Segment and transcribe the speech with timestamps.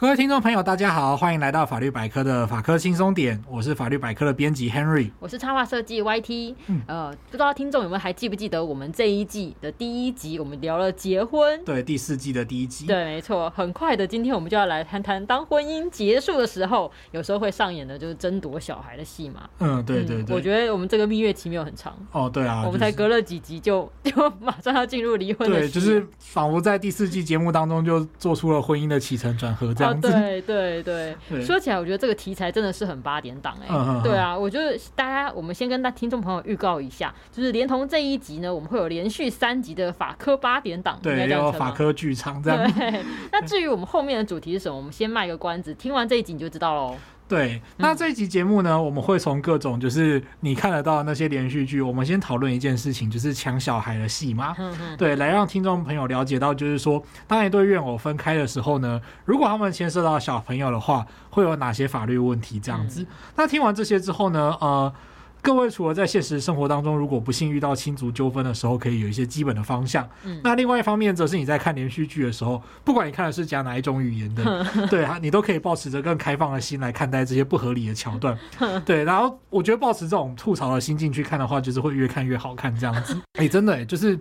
[0.00, 6.54] 各位听众朋友，大家好，欢迎来到法律百科的法科轻松点，我是法律百科的编辑 Henry，我是插画设计 YT。
[6.68, 13.50] 嗯，呃，不知道听众有没有还记不记得我们这一季的第一集，我们聊了结婚，对，第四季的第一集，对，没错。
[13.56, 19.50] 很快的，今天我们就要来谈谈，当婚姻结束的时候，有时候会上演的就是争夺小孩的戏嘛。
[19.58, 20.36] 嗯，对对对。
[20.36, 21.92] 我觉得我们这个蜜月期没有很长。
[22.12, 25.58] 哦，对啊，我们才隔了几集就就马上要进入离婚的。
[25.58, 30.58] 对，就是仿佛在第四季节目当中就做出了婚姻的起承转合这样对对。
[30.58, 34.02] 对对， 对，说起来，我觉得这个题材真的是很八点档哎、欸嗯。
[34.02, 42.72] 对啊，我觉得大家，我们先跟大听众朋友预告一下，就是连同这一集呢，我们会有连续三集的法科八点档，对，有法科剧场这样。
[42.72, 46.96] 对， 那至于我们后面的主题是什么，我们先卖个关子，听完这一集你就知道喽。
[47.28, 54.54] 对，那这一集节目呢，嗯，我们会从各种就是你看得到的那些连续剧，我们先讨论一件事情，就是抢小孩的戏嘛。
[54.58, 54.96] 嗯嗯。
[54.96, 62.58] 对，来让听众朋友了解到，就是说，当一对怨偶分开的时候呢，如果他们牵涉到小朋友的话，会有哪些法律问题？
[62.58, 63.02] 这样子。
[63.02, 63.06] 嗯。
[63.36, 64.92] 那听完这些之后呢，呃。
[65.40, 70.08] 各位除了在现实生活当中，如果不幸遇到亲族纠纷的时候，可以有一些基本的方向。
[70.24, 78.38] 嗯，那另外一方面，则是你在看连续剧的时候，不管你看的是讲哪一种语言的， 对啊，你都可以抱持着更开放的心来看待这些不合理的桥段。
[78.84, 83.14] 对，然后我觉得抱持这种吐槽的心境去看的话，就是会越看越好看这样子。
[83.38, 84.18] 哎、欸，真的、欸，就是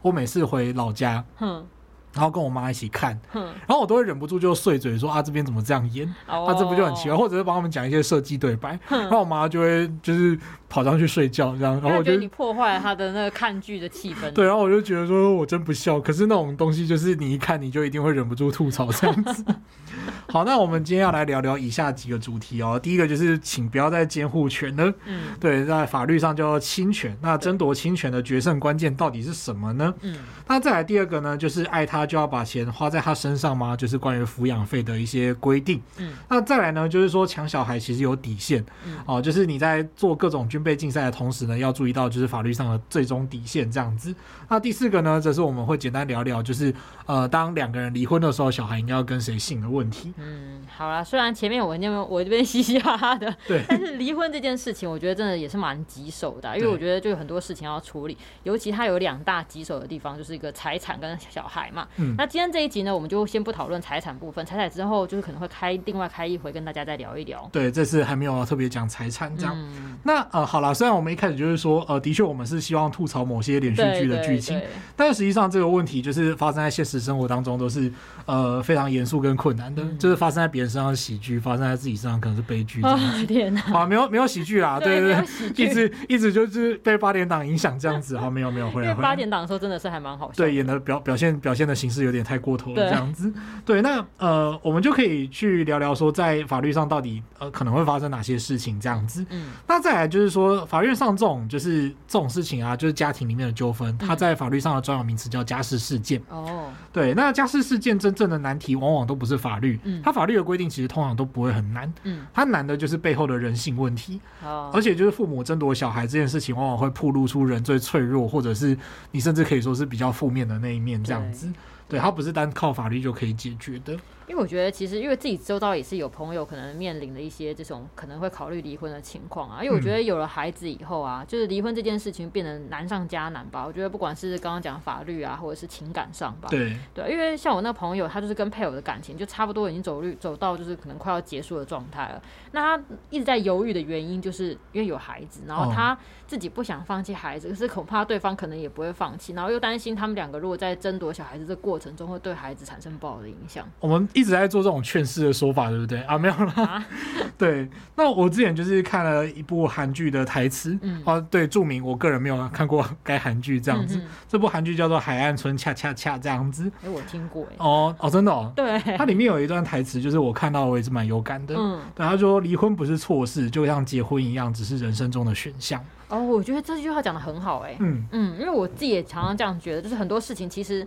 [0.00, 1.24] 我每次回老家，
[2.14, 6.06] 然后跟我妈一起看，然后我都会忍不住就碎嘴说啊，这边怎么这样演？
[6.26, 7.16] 啊，这不就很奇怪？
[7.16, 11.80] 或者是帮他们讲一些设计对白，然后我妈就会就是跑上去睡觉这样。
[11.80, 14.30] 然后我觉得你破坏了他的那个看剧的气氛。
[14.32, 16.00] 对，然后我就觉得说我真不孝。
[16.00, 19.44] 可是那种东西就是你一看你就一定会忍不住吐槽这样子。
[20.28, 22.78] 好，那我们今天要来聊聊以下几个主题哦。
[22.80, 24.92] 第一个就是请不要再监护权了。
[25.06, 27.16] 嗯，对，在法律上叫侵权。
[27.20, 29.94] 那争夺侵权的决胜关键到底是什么呢？
[30.00, 30.16] 嗯，
[30.48, 33.76] 那再来第二个呢，就是爱他就要把钱花在他身上吗？
[33.76, 35.80] 就是关于抚养费的一些规定。
[35.98, 38.64] 嗯，那再来呢，就是说抢小孩其实有底线。
[38.84, 44.14] 嗯，哦，就是你在做各种军备竞赛的同时呢，要注意到就是法律上的最终底线这样子。
[44.48, 46.72] 那第四个呢，则是我们会简单聊聊，就是
[47.06, 50.12] 呃，当两个人离婚的时候，小孩应该要跟谁姓的问题。
[50.16, 61.86] 嗯，好啦，虽然前面我那边我这边嘻嘻哈哈的， 对，但是离婚这件事情，我觉得真的也是蛮棘手的，因为我觉得就有很多事情要处理，尤其他有两大棘手的地方，就是一个财产跟小孩嘛。
[61.96, 67.48] 嗯，那今天这一集呢，我们就先不讨论财产部分，财产之后就是可能会开另外开一回跟大家再聊一聊。
[67.52, 69.54] 对，这次还没有特别讲财产这样。
[69.56, 74.60] 嗯、那呃，好了，虽然我们一开始就是说，呃，的确我们是希望吐槽某些连续剧的剧情，
[74.96, 77.92] 但是实际上这个问题就是发生在现实生活当中都是
[78.26, 79.82] 呃非常严肃跟困难的。
[79.82, 82.82] 嗯就是发生在别人身上是喜剧，发生在自己身上可能是悲剧。
[82.82, 83.60] 哦 天哪！
[83.72, 88.18] 啊，没有没有喜剧啦，对对对，一直一直就是被八点档影响这样子。
[88.18, 88.92] 好，没有没有回来。
[88.92, 90.36] 回来八点档的时候真的是还蛮好笑。
[90.36, 93.30] 对，演的表表现表现的形式有点太过头了这样子。
[93.64, 99.24] 对，那呃，我们就可以去聊聊说，在法律上到底呃可能会发生哪些事情这样子。
[99.28, 99.50] 嗯。
[99.68, 106.22] 那再来就是说，法院上这种就是这种事情啊，就是家庭里面的纠纷，它在法律上的专有名词叫家事事件。
[106.30, 106.72] 哦。
[106.90, 109.78] 对，那家事事件真正的难题往往都不是法律。
[109.84, 110.00] 嗯。
[110.02, 118.76] 它法律的规定其实通常都不会很难，嗯，它难的就是背后的人性问题，哦，而且就是父母争夺小孩这件事情，往往会暴露出人最脆弱，或者是
[119.10, 121.50] 你甚至可以说是比较负面的那一面，这样子，
[121.94, 123.96] 对，它不是单靠法律就可以解决的。
[124.26, 129.62] 因为我觉得，其实因为自己周遭也是有朋友可能面临的一些这种可能会考虑离婚的情况啊。
[129.62, 133.64] 因为我觉得有了孩子以后啊，就是离婚这件事情变得难上加难吧。
[133.66, 137.10] 我觉得不管是刚刚讲法律啊，或者是情感上吧，对对。
[137.10, 142.22] 因为像我那朋友，他就是跟配偶的感情就差不多已经走绿走到就是可能快要结束的状态了。
[142.52, 145.96] 那他一直在犹豫的原因，就是因为有孩子，然后他
[146.26, 153.68] 自己不想放弃孩子，可是恐怕对方可能也不会放弃，然后又担心他们两个如果在争夺小孩子这过程中会对孩子产生不好的影响。
[153.80, 154.82] 我们一直在做这种。
[154.84, 156.16] 劝世的说法对不对啊？
[156.16, 156.86] 没有啦、啊。
[157.38, 163.96] 对，那我之前就是看了一部韩剧的台词，嗯，啊，对，著名，我个人没有看过该韩剧这样子。
[163.96, 166.70] 嗯、这部韩剧叫做《海岸村恰恰恰》这样子。
[166.82, 167.56] 哎、欸，我听过哎。
[167.58, 168.52] 哦哦，真的哦。
[168.54, 168.78] 对。
[168.96, 171.54] 它里面有一段台词，就是我看到我也是蛮有感的。
[171.56, 171.80] 嗯。
[171.94, 175.82] 对，他说离婚不是错事，就像结婚一样，只是人生中的选项。
[176.08, 177.74] 哦，我觉得这句话讲的很好哎。
[177.80, 180.86] 嗯嗯，因为我自己也常常这样觉得，就是很多事情其实。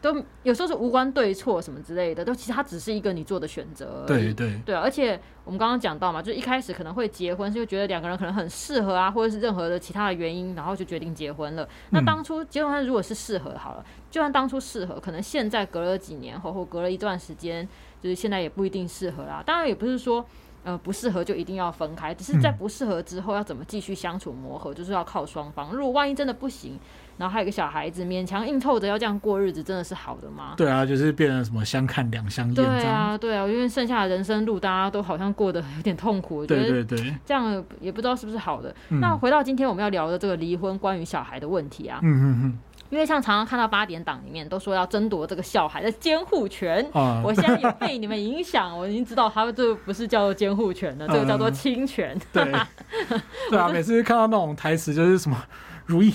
[0.00, 4.04] 都有时候是无关对错什么之类的，都其实它只是一个你做的选择。
[4.06, 4.80] 对对对啊！
[4.82, 11.68] 而且我们刚刚讲到嘛，就一开始可能会结婚，是就觉得两个人可能很适合啊，或者是任何的其他的原因，然后就决定结婚了。
[11.90, 17.68] 那当初结婚如果是适合好了，就算当初适合，可能现在隔了几年后或隔了一段时间，
[18.00, 19.42] 就是现在也不一定适合啦。
[19.44, 20.24] 当然也不是说。
[20.64, 25.72] 呃不适合就一定要分开，只是在不适合之后要怎么继续相处磨合，就是要靠双方。
[25.72, 26.78] 如果万一真的不行，
[27.18, 30.54] 然后还有一个小孩子，勉强硬凑着要这样过日子，真的是好的吗？
[30.56, 32.54] 对啊，就是变成什么相看两相厌。
[32.54, 36.46] 对啊，对啊，因为剩下的人生路，大家都好像过得有点痛苦。
[36.46, 38.74] 对对对，这样也不知道是不是好的。
[38.90, 42.58] 嗯、那回到今天我们要聊的这个离婚关于小孩的问题啊，嗯嗯嗯，
[42.90, 52.16] 因为像常常看到八点档里面都说要争夺这个小孩的监护权，嗯、我现在也被你们影响，我已经知道他们这不是叫做监护权了，这个叫做侵权。
[52.34, 53.18] 嗯、对，
[53.50, 55.36] 对啊，每次看到那种台词就是什么
[55.84, 56.14] 如意。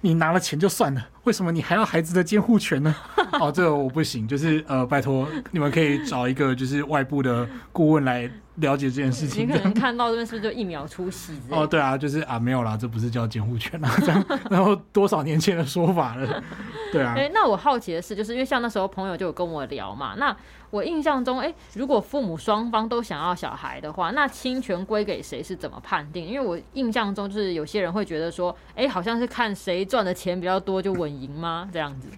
[0.00, 2.94] 你拿了钱就算了，为什么你还要孩子的监护权呢？
[3.40, 9.42] 哦，这个我不行，就是呃，拜托你们可以找一个就是外部的顾问来了解这件事情。
[9.42, 11.36] 你可能看到这边是不是就一秒出戏？
[11.50, 16.42] 哦，对啊，就是啊，没有啦，这不是叫监护权啊，这样， 然后多少年前的说法了，
[16.92, 17.14] 对啊。
[17.16, 20.34] 哎，那我好奇的是，就是因为像那时候朋友就有跟我聊嘛，那。
[20.70, 26.26] 我印象中，哎、欸，如果父母双方都想要小孩的话，那侵权归给谁是怎么判定？
[26.26, 31.68] 因为我印象中就是有些人会觉得说，哎、欸，好像是看谁赚的钱比较多就稳赢吗？
[31.72, 32.08] 这样子。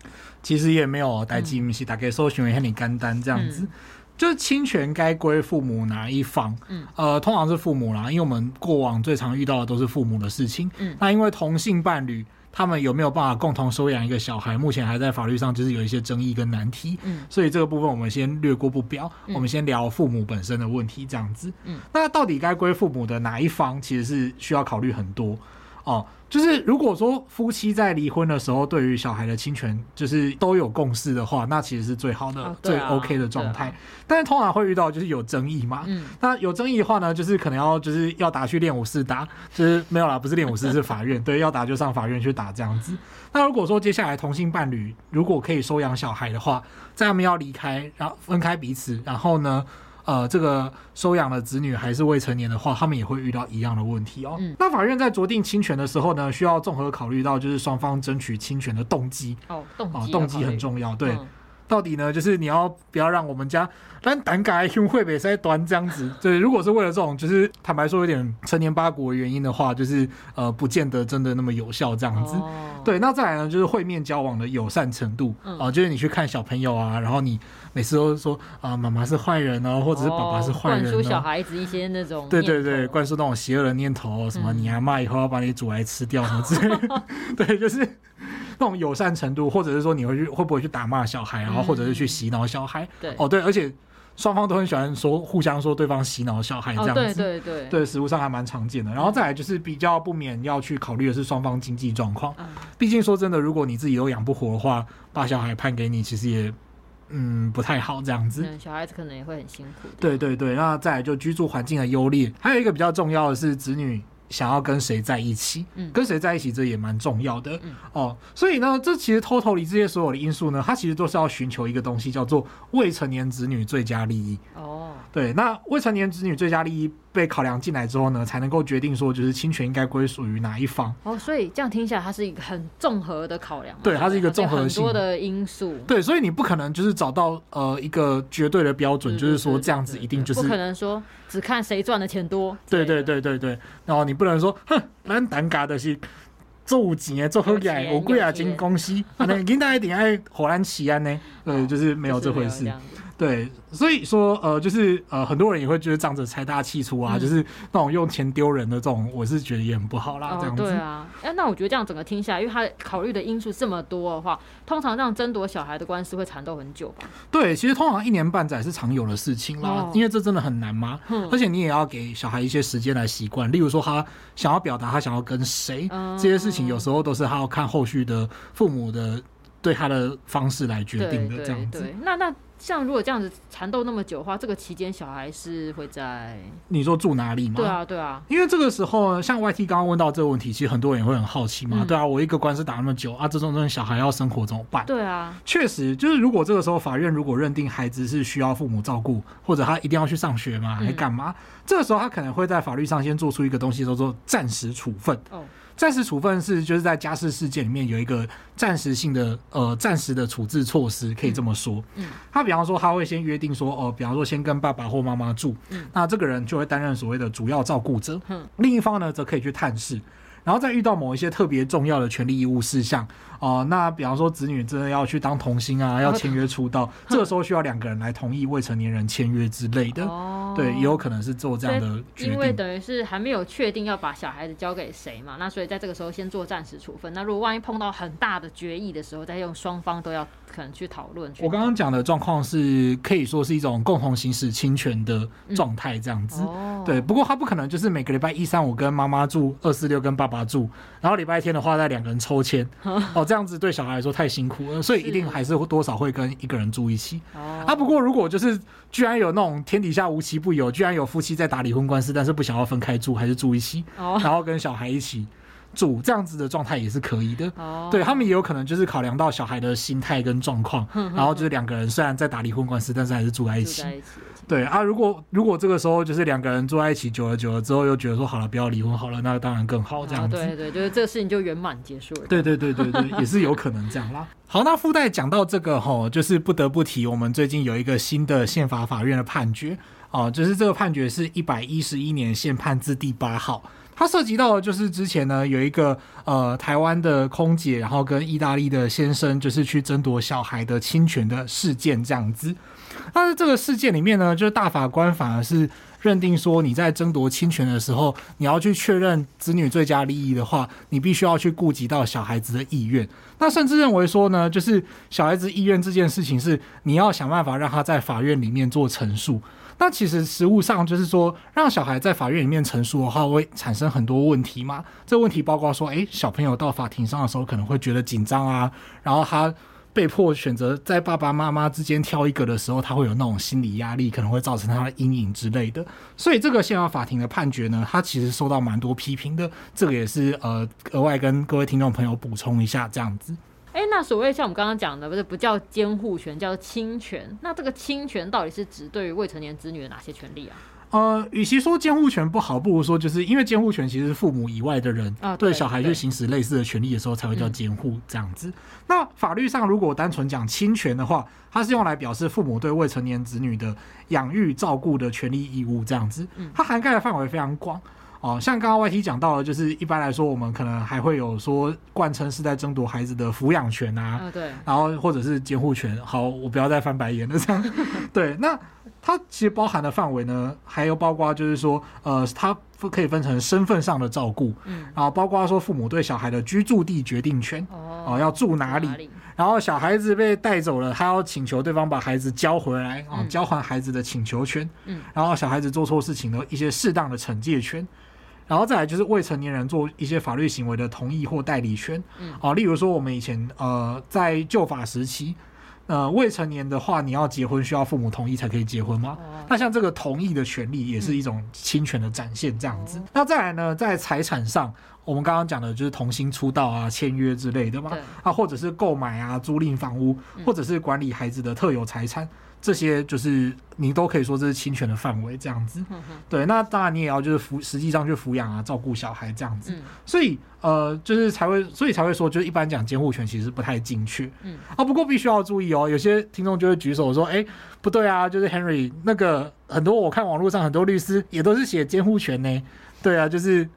[0.42, 3.68] 其实也没有，代志不是大概搜寻也很简单，这样子，嗯、
[4.16, 6.56] 就是侵权该归父母哪一方？
[6.68, 10.70] 嗯，呃，通常是父母啦，因为我们过往最常遇到的都是父母的事情。
[10.78, 12.24] 嗯，那因为同性伴侣。
[12.50, 14.58] 他们有没有办法共同收养一个小孩？
[14.58, 16.98] 目前还在法律上就是有一些争议跟难题。
[17.04, 19.08] 嗯，所以这个部分我们先略过不表。
[19.26, 21.52] 嗯，我们先聊父母本身的问题，这样子。
[21.64, 25.38] 嗯，那到底该归父母的哪一方，其实是需要考虑很多
[25.88, 26.06] 哦。
[26.28, 33.68] 就是如果说夫妻在离婚的时候，对于小孩的侵权就是都有共识的话，那其实是最好的、最 OK 的状态。
[33.68, 33.74] 啊、
[34.06, 35.84] 但是通常会遇到就是有争议嘛。
[35.86, 36.04] 嗯。
[36.20, 41.22] 那有争议的话呢，就是可能要就是要打去练武室打，就是没有啦，不是练武室是法院。
[41.24, 42.94] 对，要打就上法院去打这样子。
[43.32, 46.62] 那如果说接下来同性伴侣如果可以收养小孩的话，
[46.94, 49.64] 在他们要离开，然后分开彼此，然后呢？
[50.08, 54.36] 呃，这个收养的子女还是未成年的话，他们也会遇到一样的问题哦。
[54.40, 60.96] 嗯、那法院在酌定侵权的时候呢，需要综合考虑到就是双方争取侵权的动机哦，动机、呃、动机很重要。
[60.96, 61.28] 对，嗯、
[61.68, 63.68] 到底呢，就是你要不要让我们家
[64.00, 66.10] 但胆改用会被塞端这样子？
[66.22, 72.34] 对，如果是为了这种就是坦白说有点成年八股的原因的话，就是呃，不见得真的那么有效这样子。
[72.36, 72.50] 哦、
[72.82, 77.38] 对，那再来呢，就是会面交往的友善程度啊、嗯呃，就是你去看小朋友啊，然后你。
[77.78, 87.02] 每次都说啊，妈妈是坏人哦，或者是爸爸是坏人，灌输小孩子一些那种对对对，灌输那种邪恶的念头，什么你阿妈以后要把你煮来吃掉什么之类的，
[87.46, 87.78] 对，就是
[88.58, 93.14] 那种友善程度，或者是说你会去会不会去打骂小孩，然后或者是去洗脑小孩，对。
[93.16, 93.72] 哦对，而且
[94.16, 98.90] 双方都很喜欢说互相说对方洗脑小孩这样子，对对对，对，实务上还蛮常见的。
[98.90, 102.34] 然后再来就是比较不免要去考虑的是双方经济状况，
[102.76, 106.52] 毕竟说真的，如果你自己都养不活的话，把小孩判给你，其实也。
[107.10, 109.88] 嗯，不太好这样子，嗯，小孩子可能也会很辛苦。
[109.98, 124.38] 对对对，那再来就居住环境的优劣，还有一个比较重要的是子女想要跟谁在一起，嗯，跟谁在一起这也蛮重要的，嗯，哦，所以呢，这其实偷偷离这些所有的因素呢，它其实都是要寻求一个东西，叫做未成年子女最佳利益。
[124.54, 126.90] 哦，对，那未成年子女最佳利益。
[127.10, 130.94] 被考量进来之后呢，才能够决定说，就是侵权应该归属于哪一方。
[131.02, 133.76] 哦，所以这样听起来，它是一个很综合的考量。
[133.82, 135.74] 对，它是一个综合性很多的因素。
[135.84, 142.56] 对，所以你不可能就是找到呃一个绝对的标准，就是说这样子一定就是不可能说只看谁赚的钱多。
[142.70, 145.98] 对对对对对，然后你不能说哼，咱单嘎的是
[146.64, 151.20] 做钱做好嘢，我贵啊进公司，可能领导一定爱荷兰起安呢。
[151.44, 152.70] 对，就是没有这回事。
[153.18, 160.28] 对，所以说，呃，就是呃，很多人也会觉得仗着财大气粗啊，嗯、就是那种用钱丢人的这种，我是觉得也很不好啦。
[160.28, 160.62] 哦、这样子。
[160.62, 167.08] 对啊，哎，那我觉得这样整个听下来，因为他考虑的因素这么多的话，通常这样争夺小孩的官司会缠斗很久吧？
[167.28, 171.00] 对，其实通常一年半载是常有的事情啦，哦、因为这真的很难嘛。
[171.08, 174.06] 嗯、而且你也要给小孩一些时间来习惯，例如说他
[174.36, 179.20] 想要表达他想要跟谁，嗯、这些事情有时候都是他要看后续的父母的
[179.62, 181.44] 对他的方式来决定的。
[181.44, 181.94] 这样子。
[182.02, 182.34] 那那。
[182.60, 186.36] 像如果这样子缠斗那么久的话，这个期间小孩是会在
[186.66, 187.54] 你说住哪里吗？
[187.54, 191.76] 对啊，对啊，因为这个时候像 YT 刚刚问到这个问题，其实很多人也会很好奇嘛。
[191.82, 194.84] 嗯、对啊，我一个官司打那么久啊，这种这种小孩要生活怎么办？
[194.86, 201.30] 对啊，确实就是如果这个时候法院如果认定孩子是需要父母照顾，或者他一定要去上学嘛，还干嘛？
[201.30, 201.34] 嗯、
[201.64, 205.16] 这个时候他可能会在法律上先做出一个东西叫做暂时处分。
[205.30, 205.44] 哦。
[205.78, 211.76] 暂时处分是就是在家事事件里面有一个暂时性的呃暂时的处置措施，可以这么说。
[211.94, 218.20] 嗯，嗯他比方说他会先约定说哦、呃，比方说先跟爸爸或妈妈住，嗯，那这个人就会担任所谓的主要照顾者。
[218.26, 220.00] 嗯，另一方呢则可以去探视，
[220.44, 223.06] 然后再遇到某一些特别重要的权利义务事项
[223.40, 230.04] 哦、呃，那比方说子女真的要去当童星啊，要签约出道， 这个时候需要两个人来同意未成年人签约之类的。
[230.04, 230.54] 哦。
[230.56, 232.32] 对，也有可能是做这样的决定。
[232.32, 237.12] 因为等于是还没有确定要把小孩子交给谁嘛，那所以在这个时候先做暂时处分。
[237.12, 241.32] 那如果万一碰到很大的决议的时候，再用双方都要可能去讨论。
[241.40, 246.42] 我刚刚讲的状况是可以说是一种共同行使侵权的状态，这样子。
[246.42, 250.68] 嗯哦、对，不过他不可能就是每个礼拜一、三、五跟妈妈住，二、四、六跟爸爸住，
[251.00, 252.68] 然后礼拜天的话再两个人抽签。
[253.14, 257.20] 哦，这样子对小孩来说太辛苦了， 所以一定还是多少会跟一个人住一起。
[257.34, 258.58] 哦、啊，不过如果就是
[258.92, 265.26] 居然有那种天底下无奇不有，居然有夫妻在打离婚官司，但是不想要分开住，还是住一起，哦、然后跟小孩一起。
[265.78, 267.88] 住这样子的状态也是可以的，oh.
[267.88, 273.84] 对他们也有可能就是考量到小孩的心态跟状况，然后就是两个人虽然在打离婚官司，但是还是住在一起。
[274.48, 280.36] 对啊，如果如果这个时候就是两个人住在一起久了久了之后，又觉得说好了，不要离婚好了，那当然更好这样子。
[280.36, 282.22] Oh, 对对，就是这个事情就圆满结束了。
[282.28, 284.26] 对对对对对，也是有可能这样啦。
[284.48, 289.78] 好，那附带讲到这个吼，就是不得不提我们最近有一个新的宪法法院的判决
[290.10, 293.62] 哦，就是这个判决是一百一十一年宪判字第八号。
[293.98, 302.54] 它涉及到的就是之前呢，有一个呃台湾的空姐，然后跟意大利的先生就是去争夺小孩的侵权的事件这样子。
[303.12, 305.68] 但是这个事件里面呢，就是大法官反而是
[306.00, 313.08] 认定说，你在争夺亲权的时候，你要去确认子女最佳利益的话，你必须要去顾及到小孩子的意愿。
[313.38, 319.40] 那甚至认为说呢，就是小孩子意愿这件事情是你要想办法让他在法院里面做陈述。
[319.80, 324.84] 那其实实务上就是说，让小孩在法院里面陈述的话，会产生很多问题嘛。
[325.06, 328.68] 这问题包括说，诶，小朋友到法庭上的时候可能会觉得紧张啊，
[329.04, 329.54] 然后他
[329.92, 335.84] 被迫选择在爸爸妈妈之间挑一个的时候，他会有那种心理压力，可能会造成他的阴影之类的。
[336.16, 339.50] 所以这个宪法法庭的判决呢，它其实受到蛮多批评的。
[339.74, 343.34] 这个也是呃额外跟各位听众朋友补充一下，这样子。
[343.72, 347.36] 哎，那所谓像我们刚刚讲的，不是不叫监护权，叫侵权。
[347.42, 350.56] 那这个侵权到底是指对于未成年子女的哪些权利啊？
[350.90, 358.48] 呃，与其说监护权不好，不如说就是因为监护权其实是父母以外的人啊对小孩去行使类似的权利的时候才会叫监护这样子。
[358.48, 358.54] 嗯、
[358.86, 363.74] 那法律上如果单纯讲侵权的话，它是用来表示父母对未成年子女的
[364.08, 366.26] 养育照顾的权利义务这样子。
[366.54, 367.80] 它涵盖的范围非常广。
[368.20, 375.96] 哦，像刚刚 YT 讲到的，就是一般来说，我们可能还会有说贯称是在争夺孩子的抚养权啊，哦、对，然后或者是监护权。
[376.04, 377.64] 好，我不要再翻白眼了，这样。
[378.12, 378.58] 对，那
[379.00, 382.56] 它其实包含的范围呢，还有包括就是说，呃，它
[382.90, 397.86] 可以分成身份上的照顾，嗯，然后包括说父母对小孩的居住地决定权，哦，哦，要住哪里，然后小孩子被带走了，他要请求对方把孩子交回来，啊、哦，交还孩子的请求权，嗯，然后小孩子做错事情的一些适当的惩戒权。
[398.46, 405.34] 然后再来就是未成年人做一些法律行为的同意或代理权，嗯，啊，例如说我们以前呃在旧法时期，
[405.88, 409.18] 呃未成年的话，你要结婚需要父母同意才可以结婚吗？
[409.20, 412.98] 哦、那像这个同意的权利也是一种侵权的展现，这样子。
[412.98, 414.72] 嗯、那再来呢，在财产上，
[415.04, 417.92] 我们刚刚讲的就是同心出道啊、签约之类的嘛，
[418.22, 420.16] 啊，或者是购买啊、租赁房屋，
[420.46, 422.28] 或者是管理孩子的特有财产。
[422.60, 425.84] 这些就是你都可以说这是侵权的范围，这样子。
[426.28, 429.72] 对，那当然你也要就是抚，实际上去抚养啊，照顾小孩这样子。
[430.04, 434.28] 所以呃，就是才会，所以才会说，就是一般讲监护权其实不太精确。
[434.42, 434.58] 嗯。
[434.76, 437.44] 啊，不过必须要注意哦，有些听众就会举手说，哎，
[437.80, 442.62] 不对啊，就是 Henry 那个很多我看网络上很多律师也都是写监护权呢。
[443.02, 443.68] 对啊，就是。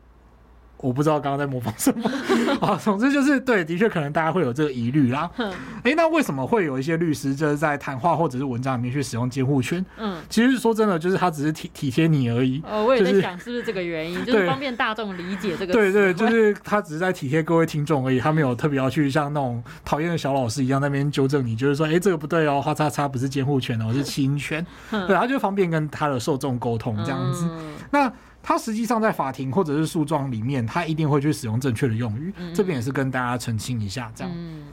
[0.81, 2.11] 我不知道刚刚在模仿什么
[2.59, 5.29] 啊，总之就是对，的确可能大家会有这个疑虑啦。
[5.83, 9.83] 哎，那为什么会有一些律师就是在谈话或者是文章里面去使用监护权？
[9.97, 12.61] 嗯，其实说真的，就是他只是体体贴你而已。
[12.69, 15.73] 哦，我也在想是不是这个原因， 就是方便大众理解这个。
[15.73, 24.65] 对对，就是他只是在体贴各位听众而已，他没有特别要去像那种讨厌的小老师一样那边纠正你，就是说，哎，这个不对哦，花叉叉不是监护权哦，是侵权。
[24.89, 27.47] 对，他就方便跟他的受众沟通这样子。
[27.91, 28.11] 那。
[28.43, 32.33] 他实际上在法庭或者是诉状里面，他一定会去使用正确的用语。
[32.37, 34.33] 嗯、这边也是跟大家澄清一下，这样。
[34.35, 34.67] 嗯，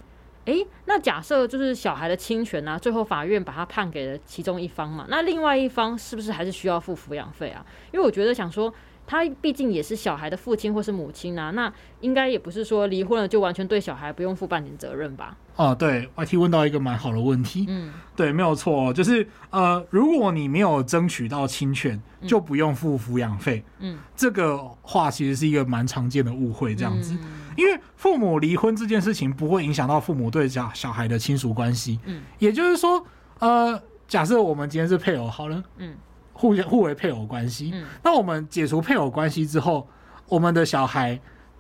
[0.47, 7.65] 诶，那假设就是小孩的侵权啊，最后法院把他判给了其中一方嘛，那另外一方是不是还是需要付抚养费啊？
[7.93, 8.73] 因为我觉得想说。
[9.09, 11.73] 他毕竟也是小孩的父亲或是母亲呐、啊，那
[12.03, 15.35] 应该也不是说离婚了就完全对小孩不用负半点责任吧？
[15.57, 33.03] 哦，对，YT 问到一个蛮好的问题，嗯，对，没有错，就是呃，如果你没有争取到亲权，就不用付抚养费，嗯，这个话其实是一个蛮常见的误会，这样子，嗯、因为父母离婚这件事情不会影响到父母对小小孩的亲属关系，嗯，也就是说，
[33.39, 35.97] 呃，假设我们今天是配偶好了，嗯。
[36.39, 39.85] 互互为配偶关系，嗯、那我们解除配偶关系之后，
[40.29, 41.19] 我们的小孩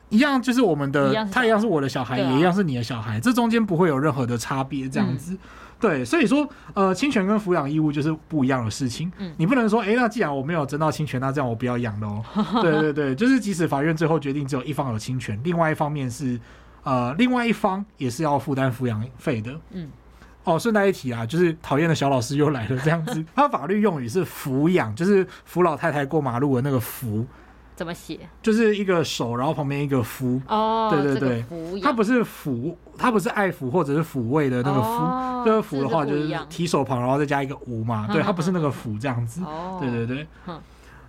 [0.08, 5.32] 一样，就是我们的，一他一样是我的小孩，啊、也一样是你的小孩，这中间不会有任何的差别，这样子。
[5.32, 5.38] 嗯、
[5.80, 9.10] 对，所以说，呃，侵权跟抚养义务就是不一样的事情。
[9.18, 12.62] 嗯，你不能说，哎、欸，那既然我没有争到侵权，那这样我不要养了哦。
[12.62, 16.40] 对对对，就是即使法院最后决定只有一方有侵权，另外一方面是，
[16.84, 19.52] 呃，另外一方也是要负担抚养费的。
[19.72, 19.90] 嗯。
[20.48, 23.22] 哦，顺带一提啊，就是讨厌的小老师又来了，这样子。
[23.36, 27.26] 他法律用语是扶养，就是扶老太太过马路的那个扶。
[27.76, 28.18] 怎么写？
[28.42, 30.40] 就是一个手，然后旁边一个夫。
[30.48, 35.44] 哦，对对对，他不是抚，他不是爱抚或者是抚慰的那个抚。
[35.44, 38.08] 这个抚的话就是提手旁，然后再加一个无嘛。
[38.10, 39.42] 对，他不是那个抚这样子。
[39.44, 40.26] 哦，对对对。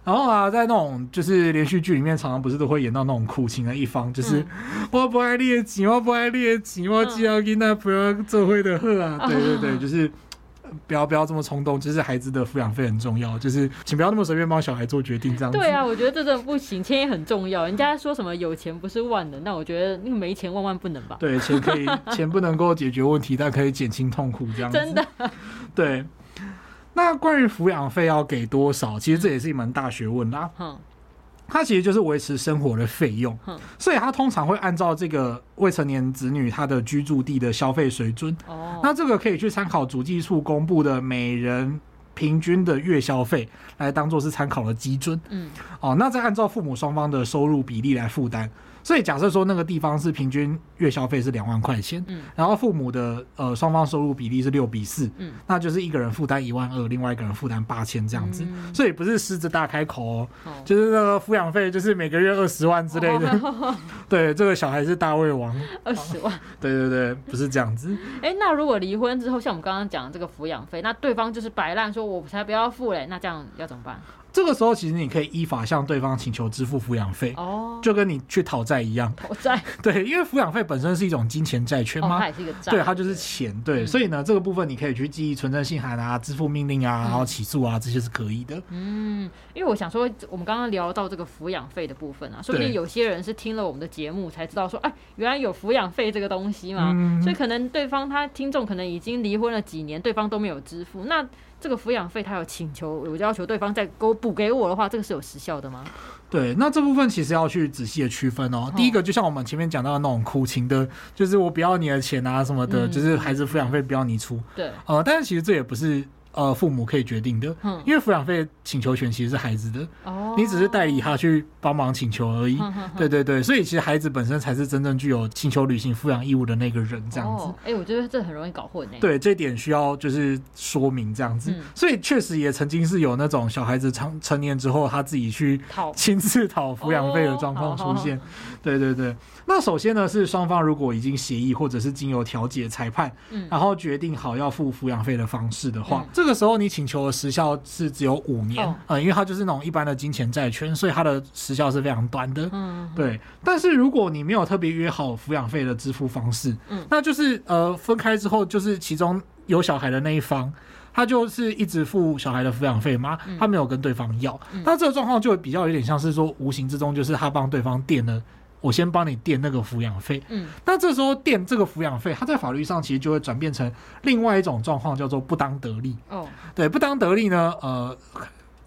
[0.03, 4.47] 然后啊，在那种就是连续剧里面，常常不是都会演到那种苦情的一方，就是、嗯、
[4.91, 9.27] 我不爱猎奇，我不爱猎奇，我只要跟他不要做会的喝啊。
[9.27, 10.09] 对对对，就是
[10.87, 15.59] 不要不要这么冲动，就是孩子的抚养费很重要，就是请不要那么随便帮小孩做决定这样子。
[15.59, 17.65] 对啊，我觉得这真的不行，钱也很重要。
[17.65, 21.17] 人家说什么有钱不是万能，那我觉得那个没钱万万不能吧？
[21.19, 24.77] 对，钱可以，钱不能够解决问题，但可以减轻痛苦这样子。
[24.79, 25.05] 真的，
[25.75, 26.03] 对。
[27.01, 30.49] 那关于抚养费要给多少，其实这也是一门大学问啦。
[30.59, 30.77] 嗯，
[31.47, 33.37] 它其实就是维持生活的费用。
[33.47, 38.35] 嗯，所以它通常会按照这个未成年子女他的居住地的消费水准。
[38.45, 41.79] 哦，那这个可以去参考主计处公布的每人
[42.13, 45.19] 平均的月消费来当做是参考的基准。
[45.29, 48.49] 嗯，哦，那再按照父母双方的收入比例来负担。
[48.83, 60.51] 所以假设说那个地方是平均月消费是两万块钱，嗯，然后父母的呃双方收入比例是六比四，嗯，那就是一个人负担一万二，另外一个人负担八千这样子，嗯、所以不是狮子大开口哦，哦。
[60.65, 63.75] 就是那个抚养费就是每个月二十万之类的，哦、
[64.09, 67.95] 对，这个小孩是大胃王，二十万，对对对，不是这样子。
[68.21, 73.99] 哎、欸，那如果离婚之后，像我们刚刚讲的这个抚养费，那对方就是摆烂说我才不要付嘞，那这样要怎么办？
[74.39, 79.13] 这个时候，其实你可以依法向对方请求支付抚养费，哦，就跟你去讨债一样。
[79.17, 88.63] 讨债， 对，因为抚养费本身是一种金钱债权嘛，哦、它也是一个债，对，它就是钱，对，嗯、所以呢，这个部分你可以去记忆存证信函啊、支付命令啊，然后起诉啊，嗯、这些是可以的。
[88.69, 101.27] 嗯，因为我想说，我们刚刚聊到这个抚养费的部分啊，说不定有些人是听了我们的节目才知道说，哎，原来有抚养费这个东西嘛，嗯、所以可能对方他听众可能已经离婚了几年，对方都没有支付，那。
[101.59, 105.83] 这个抚养费，他有请求，有要求对方再给我补给我的话，这个是有时效的吗？
[106.29, 108.71] 对，那这部分其实要去仔细的区分哦。
[108.75, 114.39] 第一个，就像我们前面讲到的那种苦情的，就是我不要你的钱啊什么的，就是孩子抚养费不要你出。
[114.55, 116.03] 对，呃，但是其实这也不是。
[116.31, 117.47] 呃，父母可以决定的，
[117.85, 122.59] 因为抚养费请求权其实是孩子的，哦，你只是代理他去帮忙请求而已。
[122.95, 127.45] 对对对，所以其实孩子本身才是真正具有请求履行抚养义务的那个人，这样子。
[127.65, 128.99] 哎，我觉得这很容易搞混哎。
[128.99, 131.53] 对，这点需要就是说明这样子。
[131.73, 135.59] 所以确实也曾经是有那种小孩子成成年之后，他自己去
[135.95, 138.19] 亲自讨抚养费的状况出现。
[138.61, 139.15] 对对对。
[139.49, 153.19] 那首先呢，是双方如果已经协议或者是经由调解裁判，嗯，然后决定好要付抚养费的方式的话，嗯、这个时候你请求的时效是只有五年，嗯、呃，因为它就是那种一般的金钱债权，所以它的时效是非常短的，嗯，对。
[153.43, 160.53] 但是如果你没有特别约好抚养费的支付方式，嗯，那就是呃分开之后，就是其中有小孩的那一方，
[160.93, 168.21] 他就是一直付小孩的抚养费嘛，他没有跟对方要，嗯、那这个状况就比较有点像是说，无形之中就是他帮对方垫了。
[168.61, 175.95] 我先帮你垫那个抚养费，嗯，那这时候垫这个抚养费，它在法律上其实就会转变成另外一种状况，叫做不当得利。
[176.09, 177.97] 哦，对，不当得利呢，呃。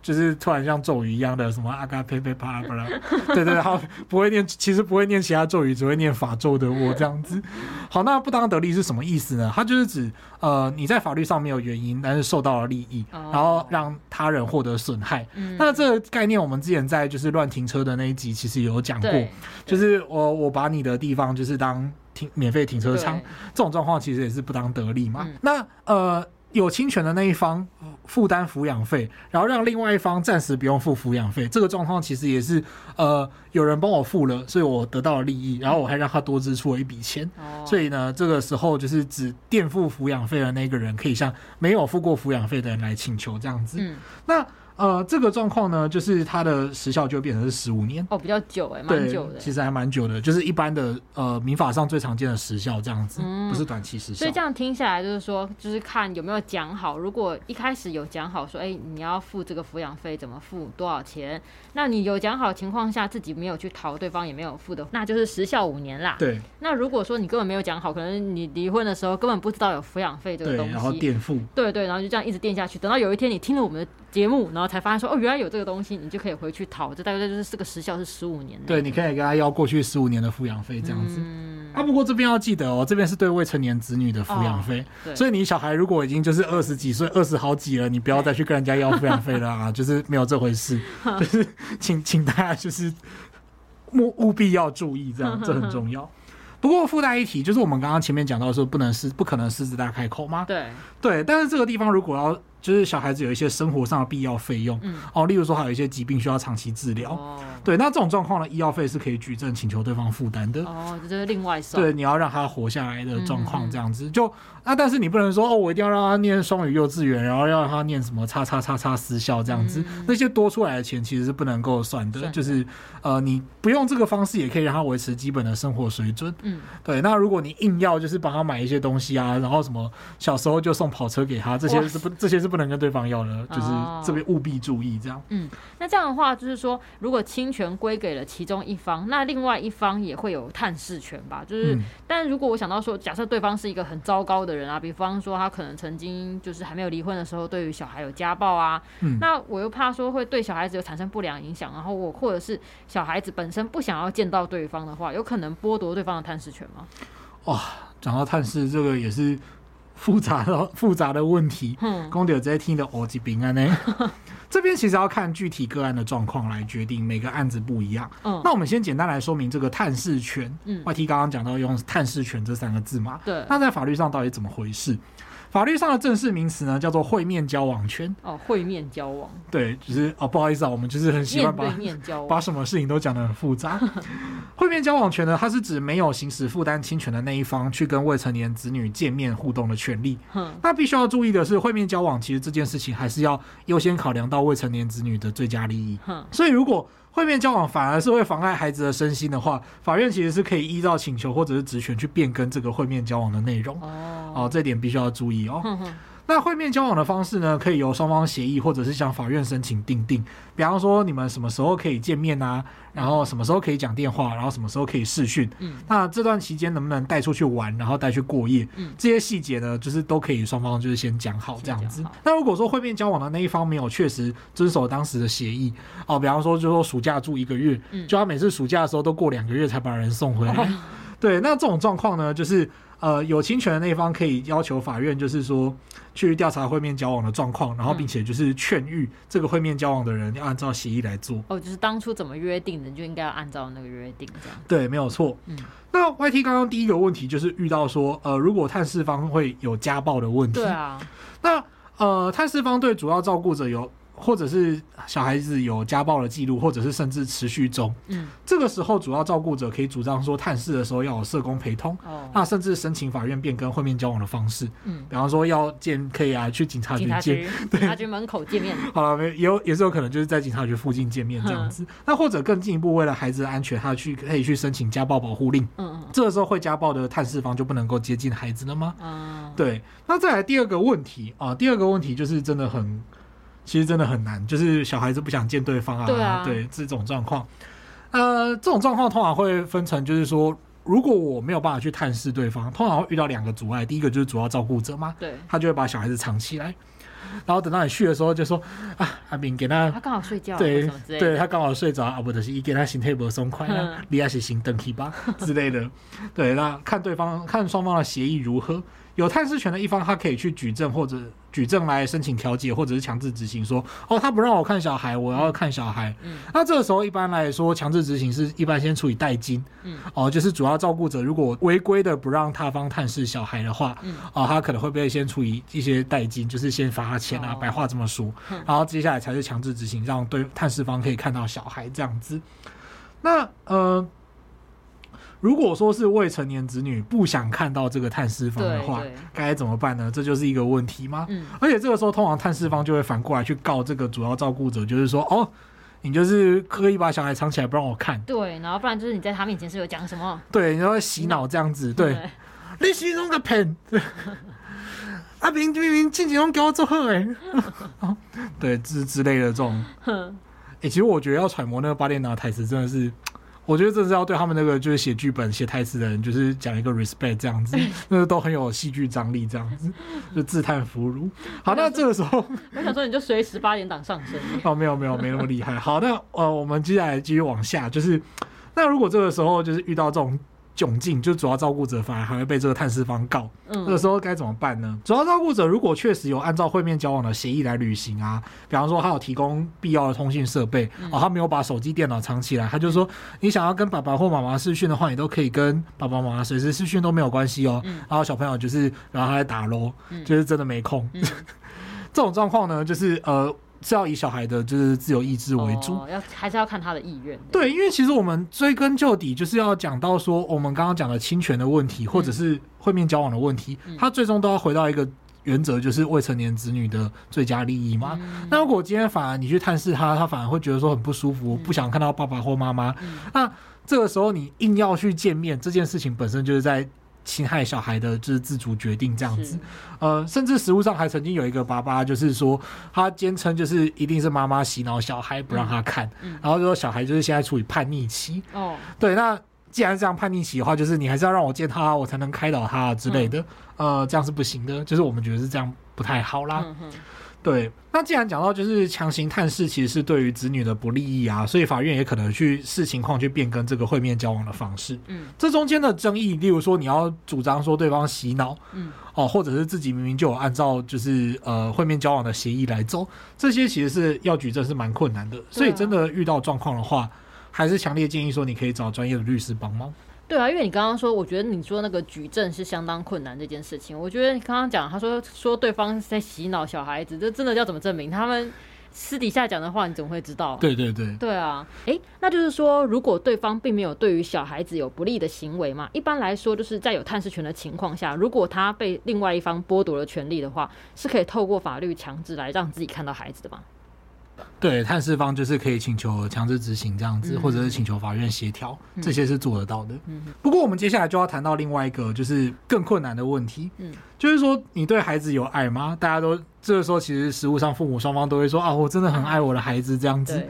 [0.03, 2.87] 就是突然像咒语一样的什么阿嘎呸呸啪啦啪啦，
[3.29, 7.41] 对对，好，不会念，其实不会念其他咒语，只会念法咒的我这样子。
[7.88, 9.51] 好，那不当得利是什么意思呢？
[9.55, 10.11] 它就是指
[10.41, 15.25] 呃你在法律上没有原因，但是受到了利益，然后让他人获得损害。
[15.57, 19.11] 那这个概念我们之前在就是乱停车的那一集其实有讲过，
[19.65, 23.21] 就是我我把你的地方就是当停免费停车场，
[23.55, 25.29] 这种状况其实也是不当得利嘛。
[25.41, 26.27] 那呃。
[26.53, 27.67] 有侵权的那一方
[28.05, 32.62] 负担抚养费，然后让另外一方暂时不用付抚养费，这个状况其实也是
[32.97, 43.79] 呃有人帮我付了，所以我得到了利益，然后我还让他多支出了一笔钱，哦、所以呢，这个时候就是指垫付抚养费的那个人可以向没有付过抚养费的人来请求这样子。
[43.81, 44.47] 嗯、那。
[44.77, 54.19] 呃，这个状况呢，就是它的时效就变成是十五年哦，比较久哎，蛮久的，其实还蛮久的，就是一般的呃民法上最常见的时效这样子，嗯、不是短期时效。
[54.19, 56.99] 所以这样听下来，就是说，就是看有没有讲好。
[56.99, 61.41] 如果一开始有讲好说，哎，你要付这个抚养费，怎么付，多少钱？
[61.75, 66.17] 那你有讲好情况下，自己没有去讨，对方也没有付的，那就是时效五年啦。
[66.19, 66.41] 对。
[66.61, 76.94] 那如果说你根本没有讲好，可能你离婚的时候根本不知道有抚养费这个东西，然后垫付，对对，然后就这样一直垫下去，等到有一天你听了我们的节目，然然后才发现说哦，原来有这个东西，你就可以回去讨。
[76.94, 78.61] 这大概就是这个时效是十五年。
[78.64, 81.16] 对，你可以跟他要过去十五年的抚养费这样子。
[81.18, 81.72] 嗯。
[81.75, 84.85] 啊，不过这边要记得哦，这边是对未成年子女的抚养费。
[85.05, 85.16] 对。
[85.16, 90.81] 所以你小孩如果已经就是二十几岁、二十好几了，你不要再去跟人家要抚养费了啊， 就是没有这回事。
[91.18, 91.44] 就是
[91.81, 92.92] 请请大家就是
[93.94, 96.09] 务务必要注意，这样这很重要。
[96.61, 100.44] 不过附带一提，就是我们刚刚前面讲到说，不能狮不可能狮子大开口吗？
[100.46, 100.66] 对
[101.01, 102.40] 对，但是这个地方如果要。
[102.62, 114.33] 就是小孩子有一些生活上的必要费用，嗯，哦，例如说还有一些疾病需要长期治疗，哦，对，那这种状况呢，医药费是可以举证请求对方负担的，哦，这是另外算，对，你要让他活下来的状况这样子，就
[114.64, 122.64] 那但是你不能说哦，我一定要让他念双语幼稚园，然后要让他念什么叉叉叉叉私校这样子，那些多出来的钱其实是不能够算的，就是
[123.01, 133.47] 呃，你不用这个方式也可以让他维持基本的生活水准，嗯，对，那如果你硬要就是帮他买一些东西啊，然后什么小时候就送跑车给他，这些是不这些是不能跟对方要了。
[133.47, 133.69] 就是
[134.05, 135.21] 这边务必注意，这样。
[135.31, 141.43] 嗯，那这样的话，就是说，如果侵权归给了其中一方，那另外一方也会有探视权吧？
[141.47, 156.87] 就是，嗯、但如果我想到说，假设对方是一个很糟糕的人啊，比方说他可能曾经就是还没有离婚的时候，对于小孩有家暴啊，嗯、那我又怕说会对小孩子有产生不良影响，然后我或者是小孩子本身不想要见到对方的话，有可能剥夺对方的探视权吗？
[157.47, 157.61] 哇，
[158.01, 159.38] 讲到探视，这个也是。
[160.03, 161.79] 复杂的复杂的问题，
[162.11, 163.77] 公牛直接听的耳机饼安呢？
[164.51, 168.11] 这边其实要看具体个案的状况来决定，每个案子不一样。
[168.25, 170.53] 嗯，那我们先简单来说明这个探视权。
[170.65, 174.99] 嗯外 T 刚刚讲到用探视权这三个字嘛，对，那在法律上到底怎么回事？
[175.53, 178.17] 法律上的正式名词呢，叫做会面交往权。
[178.23, 179.31] 哦，会面交往。
[179.51, 183.79] 对，就是哦，不好意思啊，我们就是很喜欢把面交 把什么事情都讲得很复杂。
[184.57, 190.19] 会面交往权呢，它是指没有行使负担侵权的那一方去跟未成年子女见面互动的权利。
[190.33, 195.99] 嗯，那必须要注意的是，会面交往其实这件事情还是要优先考量到未成年子女的最佳利益。
[196.07, 203.81] 嗯，所以如果会面交往反而是会妨碍孩子的身心的话，法院其实是可以依照请求或者是职权去变更这个会面交往的内容。
[203.81, 205.62] 哦，哦，这点必须要注意哦。
[206.25, 210.25] 那会面交往的方式呢，可以由双方协议，或者是向法院申请订定。
[210.55, 212.65] 比方说，你们什么时候可以见面啊？
[212.93, 214.33] 然后什么时候可以讲电话？
[214.35, 215.51] 然后什么时候可以视讯？
[215.59, 218.67] 嗯，那这段期间能不能带出去玩，然后带去过夜？
[218.77, 222.05] 嗯，这些细节呢，就是都可以双方就是先讲好这样子。
[222.23, 225.75] 那如果说会面交往的那一方没有确实遵守当时的协议
[226.07, 230.55] 哦，比方说就说暑假住一个月，嗯，就他每次暑假的时候都过两个月才把人送回来。
[230.55, 230.69] 哦，
[231.19, 232.71] 对，那这种状况呢，就是。
[233.03, 235.77] 呃，有侵权的那一方可以要求法院，就是说
[236.15, 241.43] 去调查会面交往的状况，然后并且就是劝喻这个会面交往的人要按照协议来做。
[241.49, 244.57] 哦，就是当初怎么约定的，你就应该要按照那个约定这样。
[244.69, 245.37] 对，没有错。
[245.47, 245.59] 嗯，
[245.91, 250.61] 那 YT 刚刚第一个问题就是遇到说，呃，如果探视方会有家暴的问题。
[250.61, 251.01] 对啊。
[251.43, 251.65] 那
[251.97, 253.91] 呃，探视方对主要照顾者有。
[254.14, 278.94] 或者是小孩子有家暴的记录，或者是甚至持续中，嗯，这个时候主要照顾者可以主张说，探视的时候要有社工陪同，哦，那甚至申请法院变更会面交往的方式，嗯，比方说要见可以啊，去警察局见，警察局门口见面， 好了，有也是有可能就是在警察局附近见面这样子，那或者更进一步为了孩子的安全，他去可以去申请家暴保护令，嗯嗯，这个时候会家暴的探视方就不能够接近孩子了吗？
[279.01, 283.03] 嗯，对，那再来第二个问题啊，第二个问题就是真的很。
[283.64, 287.46] 其实真的很难，就是小孩子不想见对方啊，对，啊对这种状况，
[288.11, 293.87] 呃，这种状况通常会分成，就是说，如果我没有办法去探视对方，通常会遇到两个阻碍。
[293.87, 296.75] 第一个就是主要照顾者嘛，对，他就会把小孩子藏起来，
[297.46, 298.61] 然后等到你去的时候，就说
[298.96, 305.88] 啊，阿明给他，他刚好睡觉，对，对他刚好睡着啊，不的是一给他心态不松快啊，你还是心登气吧之类的，
[306.35, 308.83] 对，那看对方看双方的协议如何。
[309.14, 311.18] 有探视权的一方，他可以去举证或者
[311.53, 313.62] 举证来申请调解，或者是强制执行。
[313.64, 316.14] 说哦，他不让我看小孩，我要看小孩。
[316.22, 319.62] 嗯，那这个时候一般来说，强制执行是一般先处以代金。
[319.83, 328.33] 嗯，哦，就是主要照顾者如果违规的不让他方探视小孩的话，嗯，哦，他可能会被先处以一些代金，就是先罚他钱啊，白话这么说。
[328.66, 332.40] 然后接下来才是强制执行，让对探视方可以看到小孩这样子。
[333.20, 334.09] 那呃。
[335.42, 339.02] 如果说是未成年子女不想看到这个探视方的话，
[339.35, 340.09] 该怎么办呢？
[340.09, 341.26] 这就是一个问题吗？
[341.28, 345.50] 嗯，而且这个时候通常探视方就会反过来去告这个主要照顾者，就是说，哦，
[346.02, 352.16] 你就是刻意把小孩藏起来不让我看，对，然后不然就是你在他面前是有讲什么，对，然后洗脑这样子，对，
[352.78, 353.76] 你洗脑个骗，
[355.40, 357.26] 阿 明明明静静都给我做好哎，
[358.61, 360.12] 对之之类的这种，哎、
[360.83, 363.11] 欸，其实我觉得要揣摩那个巴列娜台词真的是。
[363.64, 367.77] 我觉得这是要对他们那个就是写剧本、写台词的人，就是讲一个 respect 这样子，
[368.09, 369.90] 那个都很有戏剧张力，这样子
[370.35, 371.31] 就自叹弗如。
[371.64, 372.44] 好，那这个时候，
[372.75, 374.38] 我想说你就随时八点档上升。
[374.64, 375.79] 哦，没有没有没那么厉害。
[375.79, 378.20] 好，那呃，我们接下来继续往下，就是
[378.75, 380.38] 那如果这个时候就是遇到这种。
[380.77, 384.99] 窘境，就主要照顾者反而还会被这个探视方告，嗯，这个时候该怎么办呢？
[385.05, 393.07] 主要照顾者如果确实有按照会面交往的协议来履行啊，比方说他有提供必要的通讯设备，嗯、哦，他没有把手机、电脑藏起来，他就说
[393.41, 397.81] 你想要跟爸爸或妈妈视讯的话，你都可以跟爸爸妈妈随时视讯都没有关系哦。
[397.85, 401.09] 嗯、然后小朋友就是，然后他在打咯，嗯、就是真的没空。
[401.13, 401.23] 嗯、
[402.13, 403.55] 这种状况呢，就是呃。
[403.83, 407.38] 是要以小孩的就是自由意志为主，哦、要还是要看他的意愿。
[407.51, 415.09] 对，因为其实我们追根究底，就是要讲到说，我们刚刚讲的侵权的问题，或者是会面交往的问题，嗯、它最终都要回到一个
[415.45, 418.18] 原则，就是未成年子女的最佳利益嘛。
[418.21, 422.95] 嗯、那如果今天反而你去探视他，他反而会觉得说很不舒服，嗯、不想看到爸爸或妈妈。
[423.03, 423.53] 嗯、那
[423.85, 426.88] 这个时候你硬要去见面，这件事情本身就是在。
[427.25, 429.59] 侵害小孩的就是自主决定这样子，
[429.99, 432.61] 呃，甚至实物上还曾经有一个爸爸，就是说
[432.93, 438.43] 他坚称就是一定是妈妈洗脑小孩不让他看，嗯嗯、然后就说小孩就是现在处于叛逆期。
[438.53, 439.39] 哦，对，那
[439.71, 443.39] 既然是这样叛逆期的话，就是你还是要让我见他，我才能开导他之类的，
[443.77, 446.65] 嗯、呃，这样是不行的，就是我们觉得是这样不太好啦。
[446.81, 446.91] 嗯
[447.42, 454.96] 对，那既然讲到就是强行探视，其实是对于子女的不利益啊，所以法院也可能去视情况去变更这个会面交往的方式。
[455.09, 463.05] 嗯，这中间的争议，例如说你要主张说对方洗脑，嗯，哦，或者是自己明明就有按照就是呃会面交往的协议来走，
[463.37, 465.37] 这些其实是要举证是蛮困难的。
[465.50, 467.11] 所以真的遇到状况的话，
[467.50, 469.92] 还是强烈建议说你可以找专业的律师帮忙。
[470.33, 473.99] 对啊，因为你刚刚说，我觉得你说那个举证是相当困难这件事情。
[473.99, 478.11] 我觉得你刚刚讲，他说说对方在洗脑小孩子，这真的要怎么证明？
[478.11, 478.51] 他们
[478.90, 480.57] 私底下讲的话，你怎么会知道？
[480.57, 493.61] 对对对，对啊，诶，那就是说，如果对方并没有对于小孩子有不利的行为嘛，一般来说，就是在有探视权的情况下，如果他被另外一方剥夺了权利的话，是可以透过法律强制来让自己看到孩子的吗？
[494.61, 499.94] 对，探视方就是可以请求强制执行这样子，嗯、或者是请求法院协调，嗯、这些是做得到的。
[500.07, 505.96] 嗯、不过我们接下来就要谈到另外一个就是更困难的问题，嗯，就是说你对孩子有爱吗？
[505.98, 510.46] 大家都这个时候其实实物上父母双方都会说啊，我真的很爱我的孩子这样子。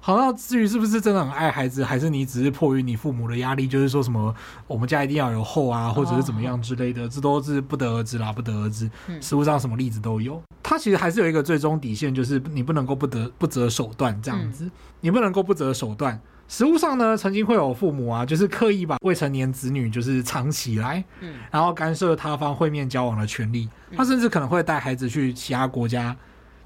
[0.00, 4.34] 嗯好，那至于是不是真的很爱孩子，还是你只是迫于你父母的压力，就是说什么
[4.66, 8.90] 我们家一定要有后啊，或者是怎么样之类的，这都是不得而知啦，不得而知。
[9.08, 14.70] 嗯，实务上什么例子都有，他其实还是有一个最终底线，就是你不能够不得不择手段这样子，
[15.02, 16.18] 你不能够不择手段。
[16.48, 26.16] 实物上呢，曾经会有父母啊，就是刻意把未成年子女就是藏起来，嗯，然后干涉他方会面交往的权利，他甚至可能会带孩子去其他国家。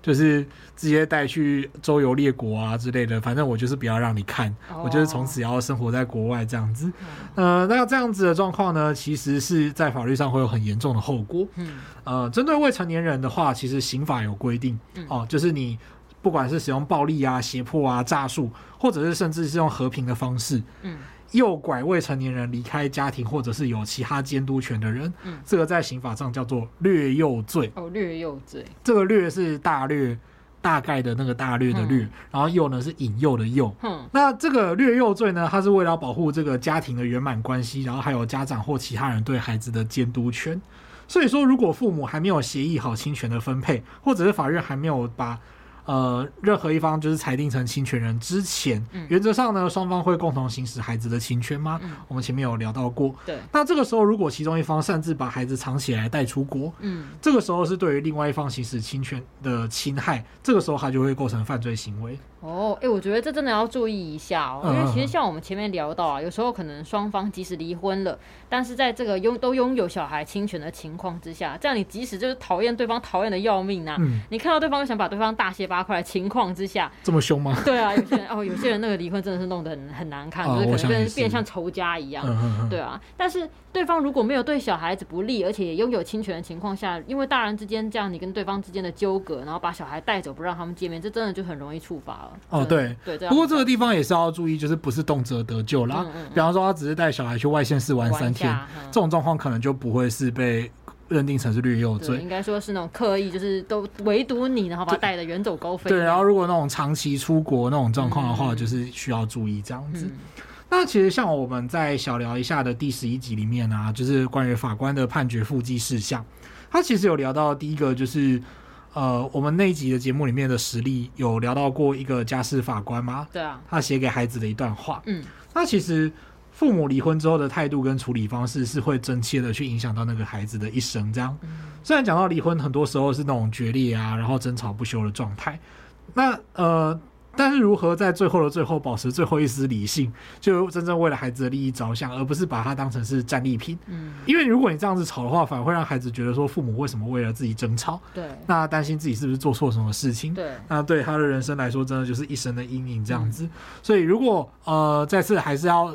[0.04, 4.84] 就是直接带去周游列国啊之类的，反正我就是不要让你看，oh.
[4.84, 6.92] 我就是从此要生活在国外这样子。
[7.34, 11.46] 呃，那这样子的状况呢，其实是在法律上会有很严重的后果。
[11.56, 15.78] 嗯，呃，针对未成年人的话，其实刑法有规定哦、呃，就是你
[16.20, 20.98] 不管是使用暴力啊、胁迫啊、诈术，或者是甚至是用和平的方式，嗯。
[21.32, 27.70] 诱拐未成年人离开家庭，或者是有其他监督权的人，嗯，这个在刑法上叫做掠诱罪。
[27.74, 30.16] 哦，掠诱罪，这个掠是大略、
[30.62, 33.74] 大概的那个大略的略，嗯、然后诱呢是引诱的诱。
[33.82, 40.60] 嗯，那这个掠诱罪呢，它是为了保护这个家庭的圆满关系，然后还有家长或其他人对孩子的监督权。
[41.06, 45.38] 所以说，如果父母还没有协议好亲权的分配，或者是法院还没有把
[45.84, 51.78] 呃，任何一方就是裁定成侵权人之前，嗯、原则上呢，双方会共同行使孩子的侵权吗？
[51.82, 53.14] 嗯、我们前面有聊到过。
[53.26, 53.38] 对。
[53.52, 62.18] 那这个时候，如果其中一方擅自把孩子藏起来带出国，嗯，这个时候是对于另外一方行使侵权的侵害，这个时候他就会构成犯罪行为。
[62.40, 68.18] 哦，哎、欸，我觉得这真的要注意一下哦，因为其实像我们前面聊到啊，有时候可能双方即使离婚了，
[68.50, 77.56] 但是在这个拥都拥有小孩侵权的情况之下，这样你即使就是讨厌对方讨厌的要命啊，嗯、你看到对方又想把对方大卸八块的情况之下，这么凶吗？
[77.64, 83.48] 对啊，有些人哦，有些人那个离婚真的是弄得很很难看，哦、就是可能变变像仇家一样，嗯、对啊，但是。
[83.74, 92.30] 对方如果没有对小孩子不利，而且也拥有侵权的情况下，因为大人之间这样，你跟对方之间的纠葛，然后把小孩带走不让他们见面，这真的就很容易触发了。
[92.50, 93.18] 哦，对对。
[93.28, 96.06] 不过这个地方也是要注意，就是不是动辄得救啦。
[96.32, 100.70] 比方说，他只是带小孩去外县市玩三天，嗯、这种状况可能就不会是被
[101.14, 102.18] 认定成是掠幼罪。
[102.18, 105.88] 应该说是那种刻意，就是都唯独你，然后把他带的远走高飞。
[105.88, 110.04] 对，然后如果那种长期出国那种状况的话，嗯、就是需要注意这样子。
[110.04, 110.12] 嗯
[110.70, 116.24] 那其实像我们在小聊一下的第十一集里面啊，就是关于法官的判决附记事项，
[116.68, 118.42] 他其实有聊到第一个就是，
[118.92, 123.28] 呃，我们那一集的节目里面的实例有聊到过一个家事法官吗？
[123.32, 125.00] 对啊，他写给孩子的一段话。
[125.06, 125.22] 嗯，
[125.54, 126.10] 那其实
[126.54, 131.12] 父母离婚之后的态度跟处理方式是会真切的去影响到那个孩子的一生。
[131.12, 131.36] 这样，
[131.82, 135.60] 虽然讲到离婚，很多时候是那种决裂啊，然后争吵不休的状态。
[136.14, 136.98] 那呃。
[137.36, 143.76] 但是如何在最后的最后保持最后一丝理性，就真正为了孩子的利益着想，而不是把它当成是战利品？
[143.88, 148.00] 嗯，因为如果你这样子吵的话，反而会让孩子觉得说父母为什么为了自己争吵？
[148.14, 150.32] 对，那担心自己是不是做错什么事情？
[150.32, 153.42] 对，那对他的人生来说，真的就是一生的阴影这样子。
[153.42, 153.50] 嗯、
[153.82, 155.92] 所以如果呃，再次还是要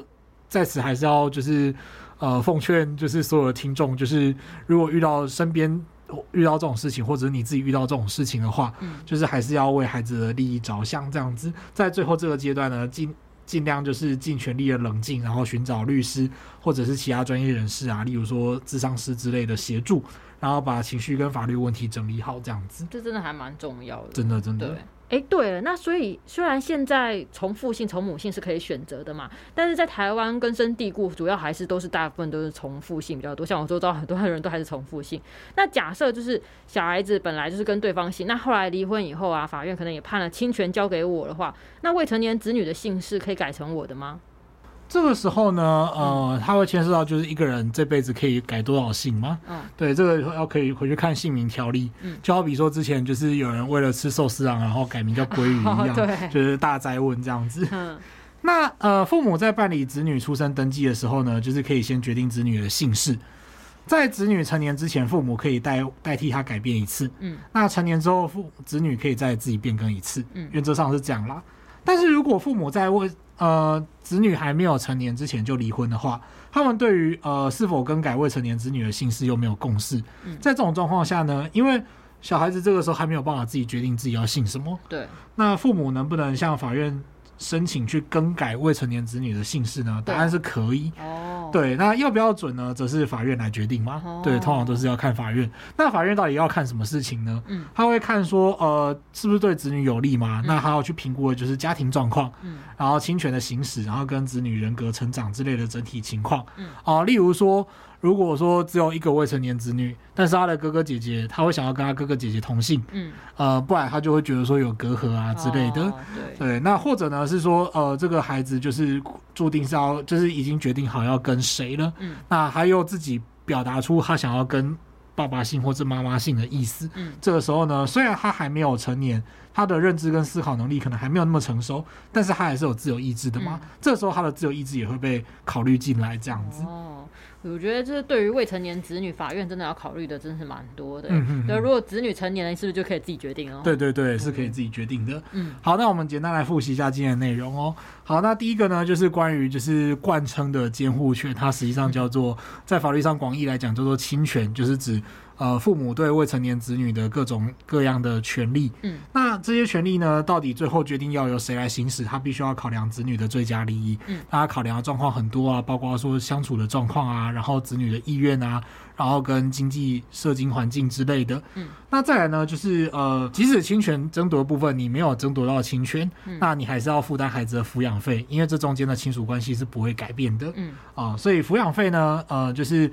[0.49, 1.73] 在此还是要就是
[2.17, 4.35] 呃，奉劝就是所有的听众，就是
[4.67, 5.85] 如果遇到身边。
[6.31, 13.13] 遇到这种事情，或者你自己遇到这种事情的话，嗯，就是还是要为孩子的利益着想，这样子，在最后这个阶段呢，尽
[13.45, 16.27] 尽量就是尽全力的冷静，然后寻找律师
[16.59, 20.03] 或者是其他专业人士啊，例如说智商师之类的协助，
[20.39, 24.75] 然后把情绪跟法律问题整理好，这样子，这真的还蛮重要的，真的真的。
[25.09, 25.19] 对。
[25.19, 33.45] 哎、对了，那所以虽然现在从父姓从母姓是可以选择的嘛，但是在台湾根深蒂固，主要还是都是大部分都是从父姓比较多。
[33.45, 35.19] 像我周遭很多人都还是从父姓。
[35.55, 44.19] 那假设就是小孩子本来就是跟对方姓，那后来离婚以后啊，法院可能也判了侵权交给我的话，那未成年子女的姓氏可以改成我的吗？
[44.89, 49.39] 这个时候呢，呃，他会牵涉到就是一个人这辈子可以改多少姓吗？
[49.47, 51.91] 嗯，对，这个要可以回去看姓名条例。
[52.01, 57.67] 嗯，就好比说之前就是有人为了吃寿司郎，然后改名叫鲑鱼一样，哦， 对，就是大灾问这样子。
[57.71, 57.95] 嗯，
[58.41, 63.15] 那呃，父母在办理子女出生登记的时候呢，就是可以先决定子女的姓氏，
[63.85, 67.07] 在子女成年之前，父母可以代代替他改变一次。
[67.19, 70.25] 嗯，那成年之后，父子女可以再自己变更一次。
[70.33, 71.39] 嗯，原则上是这样啦。
[71.85, 76.21] 但是如果父母在为呃，子女还没有成年之前就离婚的话，
[76.51, 79.97] 他们对于呃是否更改未成年子女的姓氏又没有共识。
[80.23, 81.81] 嗯，在这种状况下呢，因为
[82.21, 84.77] 小孩子这个时候还没有办法自己决定自己要姓什么。
[84.87, 87.01] 对，那父母能不能向法院
[87.39, 89.99] 申请去更改未成年子女的姓氏呢？
[90.05, 90.91] 答案是可以。
[90.99, 91.49] 哦。
[91.51, 92.71] 对，那要不要准呢？
[92.71, 93.99] 则是法院来决定嘛。
[94.05, 94.23] Oh.
[94.23, 95.49] 对，通常都是要看法院。
[95.75, 97.41] 那法院到底要看什么事情呢？
[97.47, 100.41] 嗯，他会看说，呃，是不是对子女有利嘛？
[100.41, 107.67] 嗯、那他要去评估的就是家庭状况，嗯，然后亲权的行使，然后跟子女人格成长之类的整体情况，嗯，哦、呃，例如说。
[108.01, 119.01] 如果说只有一个未成年子女，但是他的哥哥姐姐，他会想要跟他哥哥姐姐同姓，嗯，呃，不然他就会觉得说有隔阂啊之类的，哦、对，对，那或者呢是说，呃，这个孩子就是
[119.35, 124.73] 注定是要，就是已经决定好要跟谁了，嗯，那他又自己表达出他想要跟
[125.13, 129.21] 爸爸姓或者妈妈姓的意思，嗯，这个时候呢，虽然他还没有成年，
[129.53, 131.83] 他的认知跟思考能力可能还没有那么成熟，
[132.13, 136.63] 但是他还是有自由意志的嘛，嗯、这个时候他的自由意志也会被考虑进来，这样子。
[136.63, 136.95] 哦
[137.41, 141.07] 我觉得这对于未成年子女，法院真的要考虑的，真是蛮多的。
[141.09, 141.47] 嗯嗯。
[141.47, 143.61] 对，如果子女成年了，是不是就可以自己决定了？
[143.63, 145.23] 对对对，是可以自己决定的。
[145.31, 145.55] 嗯。
[145.61, 147.73] 好，那我们简单来复习一下今天的内容哦。
[148.03, 155.01] 好，那第一个呢，就是关于就是贯称的监护权，它实际上叫做在法律上广义来讲叫做侵权，就是指。
[155.39, 162.03] 呃，父母对未成年子女的各种各样的权利，嗯，那这些权利呢，到底最后决定要由谁来行使？
[162.03, 168.61] 他必须要考量子女的最佳利益，嗯，他考量的状况很多啊，包括说相处的状况啊，然后子女的意愿啊，
[168.97, 182.91] 然后跟经济社经环境之类的，嗯，那再来呢，就是呃，即使侵权争夺的部分你没有争夺到侵权，嗯，那你还是要负担孩子的抚养费，因为这中间的亲属关系是不会改变的，嗯，啊，所以抚养费呢，呃，就是。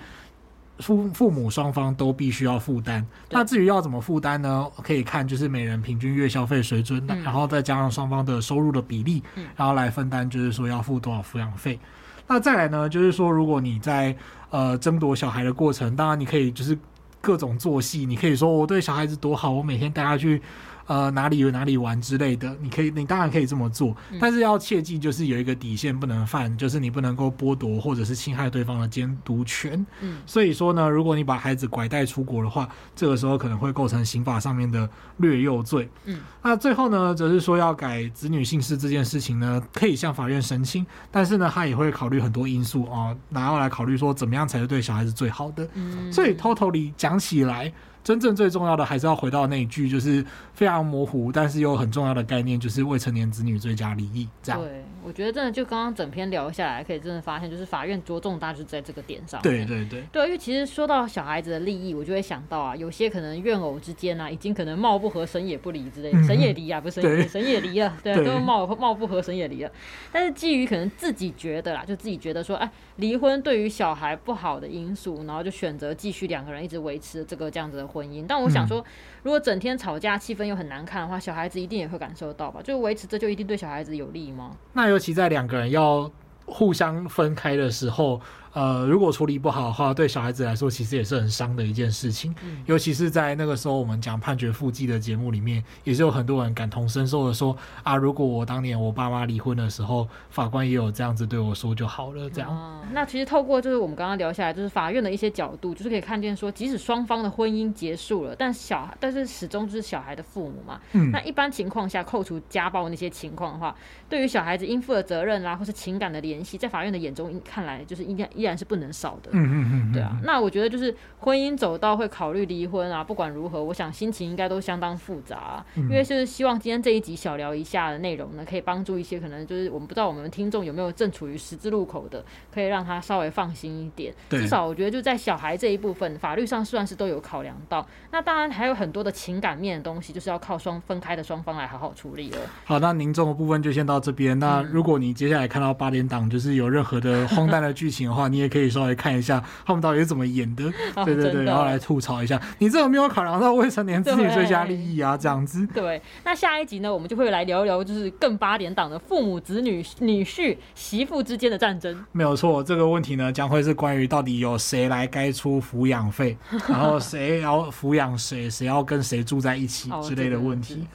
[0.79, 3.07] 父父母双方都必须要负担。
[3.31, 4.67] 那至于要怎么负担呢？
[4.83, 9.23] 可以看就是每人平均月消费水准，然后再加上双方的收入的比例，
[9.57, 11.79] 然后来分担，就是说要付多少抚养费。
[12.27, 14.17] 那再来呢，就是说如果你在
[14.51, 16.77] 呃争夺小孩的过程，当然你可以就是
[17.21, 20.43] 各种做戏，你可以说我对小孩子多好，我每天带他去。
[20.87, 29.85] 呃，哪里有哪里玩之类的，你可以，你当然可以这么做，但是要切记，就是有一个底线不能犯，就是你不能够剥夺或者是侵害对方的监督权。
[30.01, 35.89] 嗯，所以说呢，如果你把孩子拐带出国的话，这个时候可能会构成刑法上面的掠幼罪。
[36.05, 45.69] 嗯，那最后呢，则是说要改子女姓氏这件事情呢，可以向法院申请，但是呢，他也会考虑很多因素啊，然后来考虑说怎么样才是对小孩子最好的。
[45.75, 47.73] 嗯，所以 totally 讲起来。
[48.07, 54.29] 真正最重要的还是要回到那一句，就是非常模糊，但是又很重要的概念，就是未成年子女最佳利益。
[54.45, 54.61] 这样。
[55.07, 59.41] 我觉得真的就刚刚整篇聊下来，可以真的发现，就是法院着重大就是在这个点上。
[59.41, 69.71] 对对对，对，因为其实说到小孩子的利益，我就会想到啊，有些可能怨偶之间啊，已经可能貌不合，神也不离之类神也离啊，不是神也，神也离了，对，对都貌貌不合，神也离了。
[70.11, 78.25] 但是基于可能自己觉得啦，就自己觉得说，哎，离婚对于小孩不好的因素，然后就选择继续两个人一直维持这个这样子的婚姻。
[78.27, 78.85] 但我想说，嗯、
[79.23, 82.61] 如果整天吵架，气氛又很难看的话，小孩子一定也会感受到吧？
[82.61, 84.51] 就维持这就一定对小孩子有利吗？
[84.73, 86.11] 那尤其在两个人要
[86.47, 88.19] 互相分开的时候。
[88.57, 92.35] 呃，如果处理不好的话，对小孩子来说其实也是很伤的一件事情。
[92.43, 102.31] 嗯、尤其是在那个时候，我们讲判决附记的节目里面，也是有很多人感同身受的说啊，如果我当年我爸妈离婚的时候，法官也有这样子对我说就好了。
[102.31, 102.49] 这样。
[102.51, 110.81] 嗯、那其实透过就是我们刚刚聊下来，就是法院的一些角度，就是可以看见说，即使双方的婚姻结束了，但小孩但是始终就是小孩的父母嘛。
[110.93, 111.11] 嗯。
[111.11, 113.77] 那一般情况下，扣除家暴那些情况的话，
[114.09, 134.15] 对于小孩子应负的责任啦、啊，或是情感的联系，在法院的眼中看来，就是依然依然是不能少的，嗯嗯嗯，对啊，那我觉得就是婚姻走到会考虑离婚啊，不管如何，我想心情应该都相当复杂啊，因为就是希望今天这一集小聊一下的内容呢，可以帮助一些可能就是我们不知道我们听众有没有正处于十字路口的，可以让他稍微放心一点。
[134.31, 137.87] 至少我觉得就在小孩这一部分，法律上算是都有考量到。
[138.13, 142.39] 那当然还有很多的情感面的东西，就是要靠双分开的双方来好好处理了。
[142.65, 144.39] 好，那凝重的部分就先到这边。
[144.39, 150.65] 那如果你接下来看到八点档就是有任何的荒诞的剧情的话，你也可以稍微看一下他们到底是怎么演的，
[150.95, 155.17] 哦、对对对，然后来吐槽一下，你这有没有考量到未成年子女最佳利益啊？
[155.17, 155.67] 这样子。
[155.73, 162.05] 对，那下一集呢，我们就会来聊一聊，就是更八点档的父母、子女、女婿、媳妇之间的战争。
[162.13, 166.37] 没有错，这个问题呢，将会是关于到底有谁来该出抚养费，
[166.69, 170.87] 然后谁要抚养谁，谁要跟谁住在一起 之类的问题。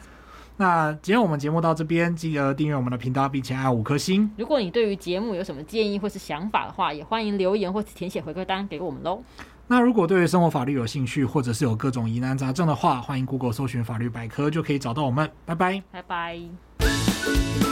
[0.62, 4.30] 那今天我们节目到这边，记得订阅我们的频道，并且按五颗星。
[4.38, 9.24] 如果你对于节目有什么建议或是想法的话，也欢迎留言或填写回馈单给我们喽。
[9.66, 15.28] 那如果对于生活法律有兴趣，或者是有各种疑难杂症的话，欢迎 Google 搜寻法律百科，就可以找到我们。
[15.48, 17.71] 拜拜，拜拜。